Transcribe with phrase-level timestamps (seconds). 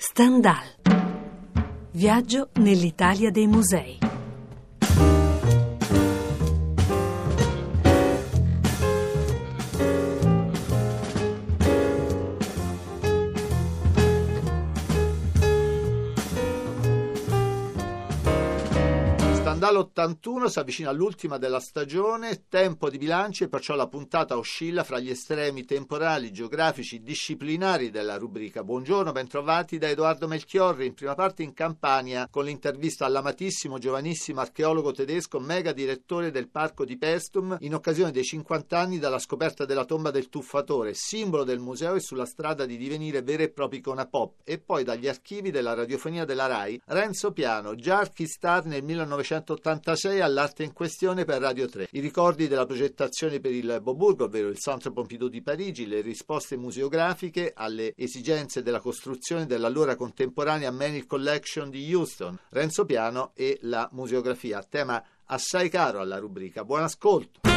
[0.00, 0.64] Stendhal.
[1.90, 4.07] Viaggio nell'Italia dei musei.
[19.58, 25.00] Dall'81 si avvicina all'ultima della stagione, tempo di bilancio e perciò la puntata oscilla fra
[25.00, 28.62] gli estremi temporali, geografici, disciplinari della rubrica.
[28.62, 34.92] Buongiorno, bentrovati da Edoardo Melchiorri, in prima parte in Campania con l'intervista all'amatissimo giovanissimo archeologo
[34.92, 39.84] tedesco, mega direttore del parco di Pestum, in occasione dei 50 anni dalla scoperta della
[39.84, 44.06] tomba del tuffatore, simbolo del museo e sulla strada di divenire vere e propri icona
[44.06, 49.46] pop, e poi dagli archivi della radiofonia della RAI, Renzo Piano, già archistar nel 1900
[49.48, 51.88] 1986 all'arte in questione per Radio 3.
[51.92, 56.56] I ricordi della progettazione per il Boburgo, ovvero il Centre Pompidou di Parigi, le risposte
[56.56, 63.88] museografiche alle esigenze della costruzione dell'allora contemporanea Manil Collection di Houston, Renzo Piano e la
[63.92, 66.64] museografia, tema assai caro alla rubrica.
[66.64, 67.47] Buon ascolto!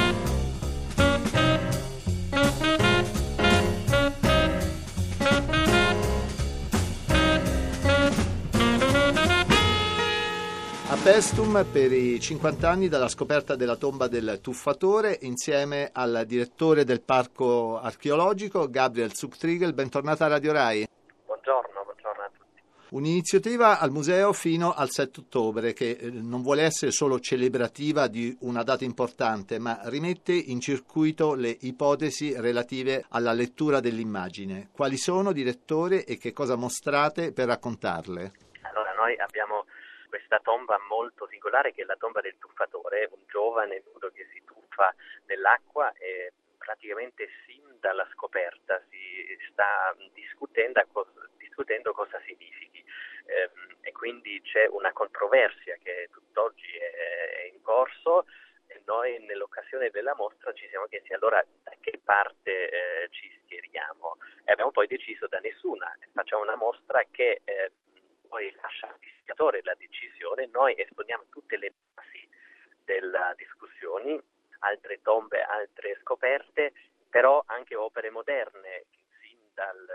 [11.04, 17.02] Pestum per i 50 anni dalla scoperta della tomba del tuffatore insieme al direttore del
[17.02, 19.74] parco archeologico Gabriel Zucktrigel.
[19.74, 20.88] Bentornata a Radio Rai.
[21.26, 22.62] Buongiorno, buongiorno a tutti.
[22.90, 28.38] Un'iniziativa al museo fino al 7 ottobre che eh, non vuole essere solo celebrativa di
[28.42, 34.70] una data importante, ma rimette in circuito le ipotesi relative alla lettura dell'immagine.
[34.72, 38.32] Quali sono, direttore, e che cosa mostrate per raccontarle?
[38.62, 39.66] Allora, noi abbiamo
[40.12, 44.44] questa tomba molto singolare che è la tomba del tuffatore, un giovane nudo che si
[44.44, 44.94] tuffa
[45.28, 50.84] nell'acqua e praticamente sin dalla scoperta si sta discutendo,
[51.38, 52.84] discutendo cosa significhi.
[53.26, 58.26] Ehm, e quindi c'è una controversia che tutt'oggi è, in corso
[58.67, 64.17] e noi nell'occasione della mostra ci siamo chiesti allora da che parte eh, ci schieriamo?
[64.43, 67.72] E abbiamo poi deciso da nessuna, facciamo una mostra che eh,
[68.28, 68.93] poi lascia
[69.31, 72.27] al visitatore la decisione, noi esponiamo tutte le basi
[72.83, 74.19] delle discussioni,
[74.59, 76.73] altre tombe, altre scoperte,
[77.09, 78.86] però anche opere moderne,
[79.21, 79.87] sin dal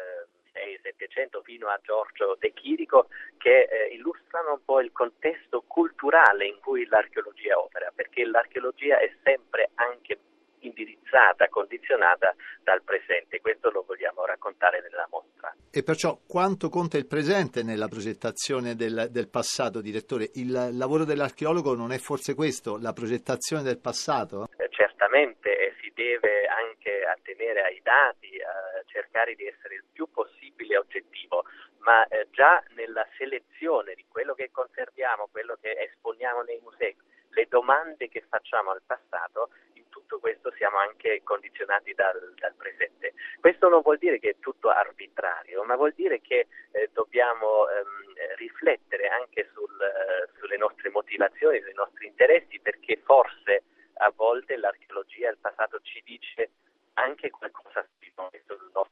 [0.53, 6.59] 600-700 fino a Giorgio De Chirico, che eh, illustrano un po' il contesto culturale in
[6.61, 10.19] cui l'archeologia opera, perché l'archeologia è sempre anche
[10.61, 13.41] indirizzata, condizionata dal presente.
[13.41, 15.55] Questo lo vogliamo raccontare nella mostra.
[15.71, 20.31] E perciò quanto conta il presente nella progettazione del, del passato, direttore?
[20.35, 24.49] Il lavoro dell'archeologo non è forse questo, la progettazione del passato?
[24.57, 30.09] Eh, certamente e si deve anche attenere ai dati, a cercare di essere il più
[30.11, 31.45] possibile oggettivo,
[31.81, 36.97] ma eh, già nella selezione di quello che conserviamo, quello che esponiamo nei musei,
[37.31, 39.51] le domande che facciamo al passato
[40.07, 43.15] tutto questo siamo anche condizionati dal, dal, presente.
[43.41, 48.37] Questo non vuol dire che è tutto arbitrario, ma vuol dire che eh, dobbiamo ehm,
[48.37, 53.65] riflettere anche sul, eh, sulle nostre motivazioni, sui nostri interessi, perché forse
[53.95, 56.51] a volte l'archeologia, il passato ci dice
[56.95, 58.87] anche qualcosa di noi sul nostro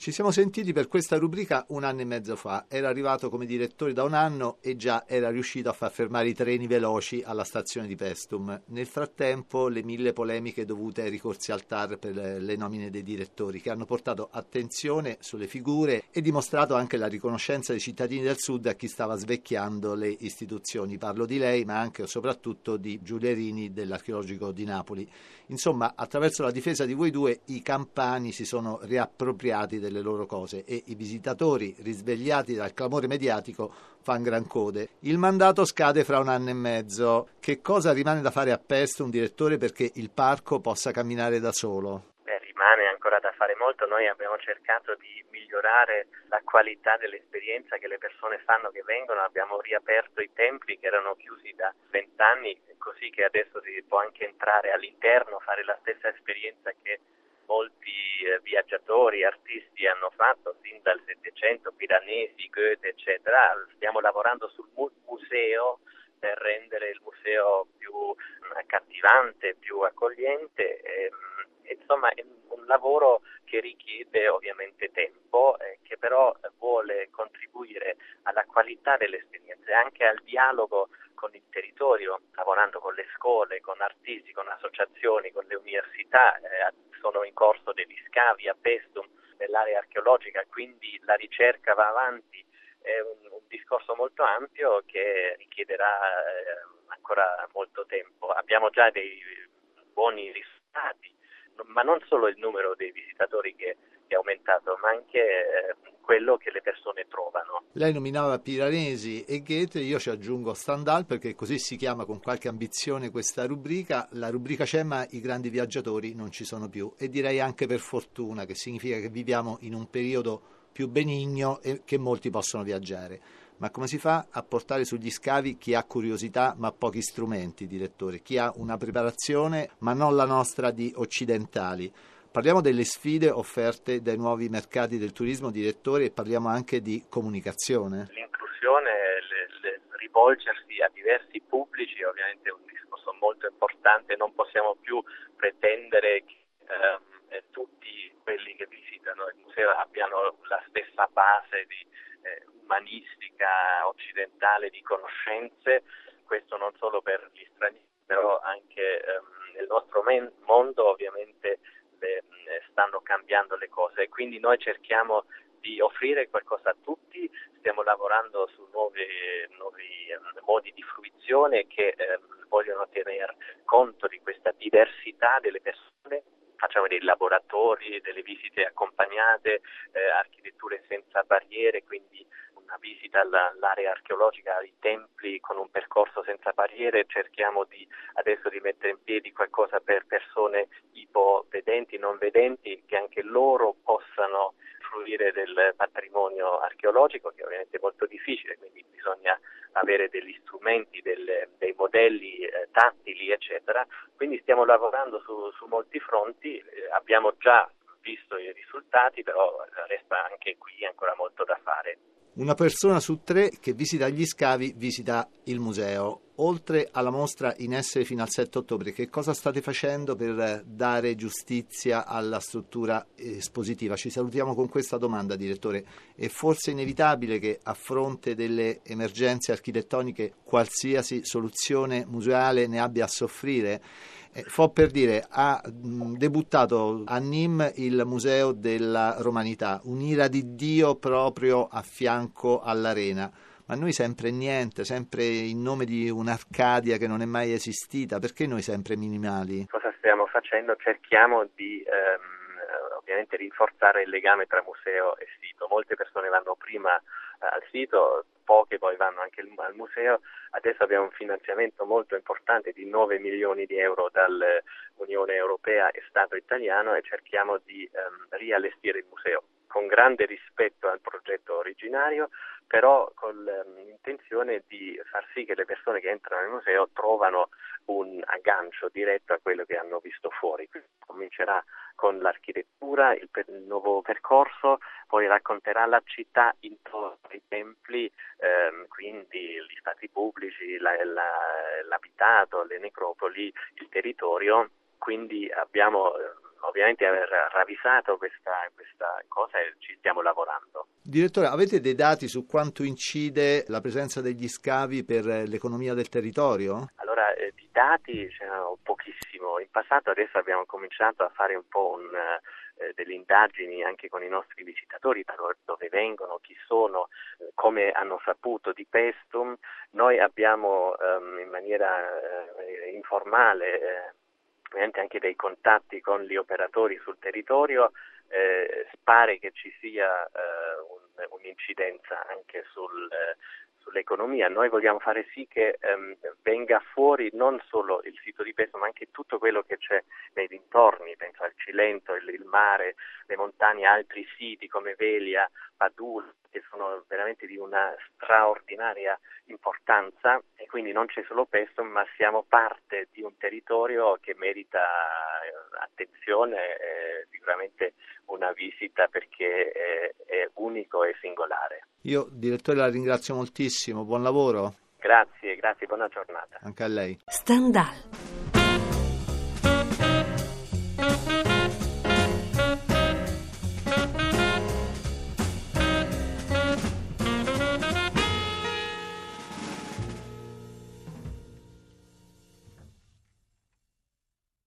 [0.00, 2.64] ci siamo sentiti per questa rubrica un anno e mezzo fa.
[2.68, 6.32] Era arrivato come direttore da un anno e già era riuscito a far fermare i
[6.32, 8.62] treni veloci alla stazione di Pestum.
[8.68, 13.60] Nel frattempo le mille polemiche dovute ai ricorsi al TAR per le nomine dei direttori
[13.60, 18.64] che hanno portato attenzione sulle figure e dimostrato anche la riconoscenza dei cittadini del Sud
[18.68, 20.96] a chi stava svecchiando le istituzioni.
[20.96, 25.06] Parlo di lei ma anche e soprattutto di Giulierini dell'archeologico di Napoli.
[25.48, 30.24] Insomma, attraverso la difesa di voi due i campani si sono riappropriati del delle loro
[30.26, 34.90] cose e i visitatori, risvegliati dal clamore mediatico, fanno gran code.
[35.00, 37.28] Il mandato scade fra un anno e mezzo.
[37.40, 41.52] Che cosa rimane da fare a Pest un direttore perché il parco possa camminare da
[41.52, 42.04] solo?
[42.60, 47.96] rimane ancora da fare molto, noi abbiamo cercato di migliorare la qualità dell'esperienza che le
[47.96, 53.24] persone fanno che vengono, abbiamo riaperto i templi che erano chiusi da vent'anni, così che
[53.24, 57.00] adesso si può anche entrare all'interno, fare la stessa esperienza che
[57.50, 57.90] molti
[58.24, 63.52] eh, viaggiatori, artisti hanno fatto sin dal Settecento, Piranesi, Goethe, eccetera.
[63.74, 64.68] Stiamo lavorando sul
[65.04, 65.80] museo
[66.16, 70.80] per rendere il museo più mm, accattivante, più accogliente.
[70.80, 77.96] E, mm, insomma, è un lavoro che richiede ovviamente tempo, eh, che però vuole contribuire
[78.22, 83.80] alla qualità delle esperienze, anche al dialogo con il territorio, lavorando con le scuole, con
[83.80, 86.38] artisti, con associazioni, con le università.
[86.38, 89.06] Eh, sono in corso degli scavi a Pestum
[89.38, 92.44] nell'area archeologica, quindi la ricerca va avanti,
[92.82, 98.28] è un, un discorso molto ampio che richiederà eh, ancora molto tempo.
[98.28, 99.20] Abbiamo già dei
[99.92, 101.12] buoni risultati,
[101.64, 103.76] ma non solo il numero dei visitatori che
[104.14, 107.62] è aumentato, ma anche eh, quello che le persone trovano.
[107.74, 112.48] Lei nominava Piranesi e Goethe, io ci aggiungo Stendhal perché così si chiama con qualche
[112.48, 114.08] ambizione questa rubrica.
[114.12, 117.78] La rubrica c'è ma i grandi viaggiatori non ci sono più e direi anche per
[117.78, 120.42] fortuna, che significa che viviamo in un periodo
[120.72, 123.20] più benigno e che molti possono viaggiare.
[123.58, 128.20] Ma come si fa a portare sugli scavi chi ha curiosità ma pochi strumenti, direttore?
[128.20, 131.92] Chi ha una preparazione ma non la nostra di occidentali?
[132.32, 138.06] Parliamo delle sfide offerte dai nuovi mercati del turismo, direttore, e parliamo anche di comunicazione.
[138.14, 144.76] L'inclusione, le, le, rivolgersi a diversi pubblici è ovviamente un discorso molto importante, non possiamo
[144.80, 145.02] più
[145.34, 146.38] pretendere che
[147.34, 151.84] eh, tutti quelli che visitano il museo abbiano la stessa base di,
[152.22, 155.82] eh, umanistica occidentale di conoscenze,
[156.24, 161.58] questo non solo per gli stranieri, però anche ehm, nel nostro men- mondo ovviamente
[162.00, 164.02] le, eh, stanno cambiando le cose.
[164.02, 165.26] E quindi noi cerchiamo
[165.60, 169.04] di offrire qualcosa a tutti, stiamo lavorando su nuovi,
[169.58, 172.18] nuovi eh, modi di fruizione che eh,
[172.48, 176.22] vogliono tener conto di questa diversità delle persone.
[176.56, 179.62] Facciamo dei laboratori, delle visite accompagnate,
[179.92, 182.26] eh, architetture senza barriere, quindi
[182.70, 188.60] una visita all'area archeologica, ai templi con un percorso senza barriere, cerchiamo di, adesso di
[188.60, 195.74] mettere in piedi qualcosa per persone ipovedenti, non vedenti, che anche loro possano fruire del
[195.76, 199.38] patrimonio archeologico, che ovviamente è molto difficile, quindi bisogna
[199.72, 203.86] avere degli strumenti, delle, dei modelli eh, tattili, eccetera.
[204.16, 207.68] Quindi stiamo lavorando su, su molti fronti, eh, abbiamo già
[208.00, 211.98] visto i risultati, però resta anche qui ancora molto da fare.
[212.32, 216.20] Una persona su tre che visita gli scavi visita il museo.
[216.36, 221.16] Oltre alla mostra in essere fino al 7 ottobre, che cosa state facendo per dare
[221.16, 223.96] giustizia alla struttura espositiva?
[223.96, 225.84] Ci salutiamo con questa domanda, direttore.
[226.14, 233.08] È forse inevitabile che a fronte delle emergenze architettoniche qualsiasi soluzione museale ne abbia a
[233.08, 233.82] soffrire?
[234.32, 240.94] Eh, fo per dire, ha debuttato a Nîmes il Museo della Romanità, un'ira di Dio
[240.94, 243.30] proprio a fianco all'arena.
[243.66, 248.46] Ma noi sempre niente, sempre in nome di un'Arcadia che non è mai esistita, perché
[248.46, 249.66] noi sempre minimali?
[249.68, 250.76] Cosa stiamo facendo?
[250.76, 252.39] Cerchiamo di ehm,
[253.10, 255.66] ovviamente rinforzare il legame tra museo e sito.
[255.68, 257.02] Molte persone vanno prima eh,
[257.40, 260.20] al sito, poche poi vanno anche al museo.
[260.50, 266.36] Adesso abbiamo un finanziamento molto importante di 9 milioni di euro dall'Unione Europea e Stato
[266.36, 272.30] italiano e cerchiamo di ehm, riallestire il museo con grande rispetto al progetto originario,
[272.70, 273.34] però con
[273.74, 277.48] l'intenzione di far sì che le persone che entrano nel museo trovano
[277.86, 280.68] un aggancio diretto a quello che hanno visto fuori.
[280.68, 281.60] Quindi comincerà
[281.96, 284.78] con l'architettura, il, per, il, nuovo percorso,
[285.08, 288.08] poi racconterà la città intorno ai templi,
[288.38, 291.28] ehm, quindi gli stati pubblici, la, la,
[291.88, 294.70] l'abitato, le necropoli, il territorio.
[294.96, 300.86] Quindi abbiamo eh, ovviamente aver ravvisato questa, questa cosa e ci stiamo lavorando.
[301.02, 306.90] Direttore, avete dei dati su quanto incide la presenza degli scavi per l'economia del territorio?
[306.96, 309.58] Allora, eh, di dati c'erano pochissimo.
[309.58, 312.14] In passato adesso abbiamo cominciato a fare un po' un,
[312.80, 317.90] eh, delle indagini anche con i nostri visitatori, da dove vengono, chi sono, eh, come
[317.90, 319.54] hanno saputo di Pestum.
[319.92, 321.88] Noi abbiamo ehm, in maniera
[322.60, 324.12] eh, informale eh,
[324.70, 327.92] ovviamente anche dei contatti con gli operatori sul territorio,
[328.28, 330.30] eh, pare che ci sia eh,
[330.88, 333.36] un, un'incidenza anche sul, eh,
[333.78, 334.48] sull'economia.
[334.48, 338.86] Noi vogliamo fare sì che ehm, venga fuori non solo il sito di Pesto, ma
[338.86, 340.02] anche tutto quello che c'è
[340.34, 342.94] nei dintorni, penso al Cilento, il, il mare,
[343.26, 350.66] le montagne, altri siti come Velia, Padul, che sono veramente di una straordinaria importanza e
[350.66, 356.56] quindi non c'è solo Pesto, ma siamo parte di un territorio che merita eh, attenzione
[356.56, 357.94] e sicuramente
[358.26, 361.86] una visita perché è, è unico e singolare.
[362.02, 364.74] Io, direttore, la ringrazio moltissimo, buon lavoro.
[364.98, 366.58] Grazie, grazie, buona giornata.
[366.62, 367.18] Anche a lei.
[367.26, 368.09] Stendhal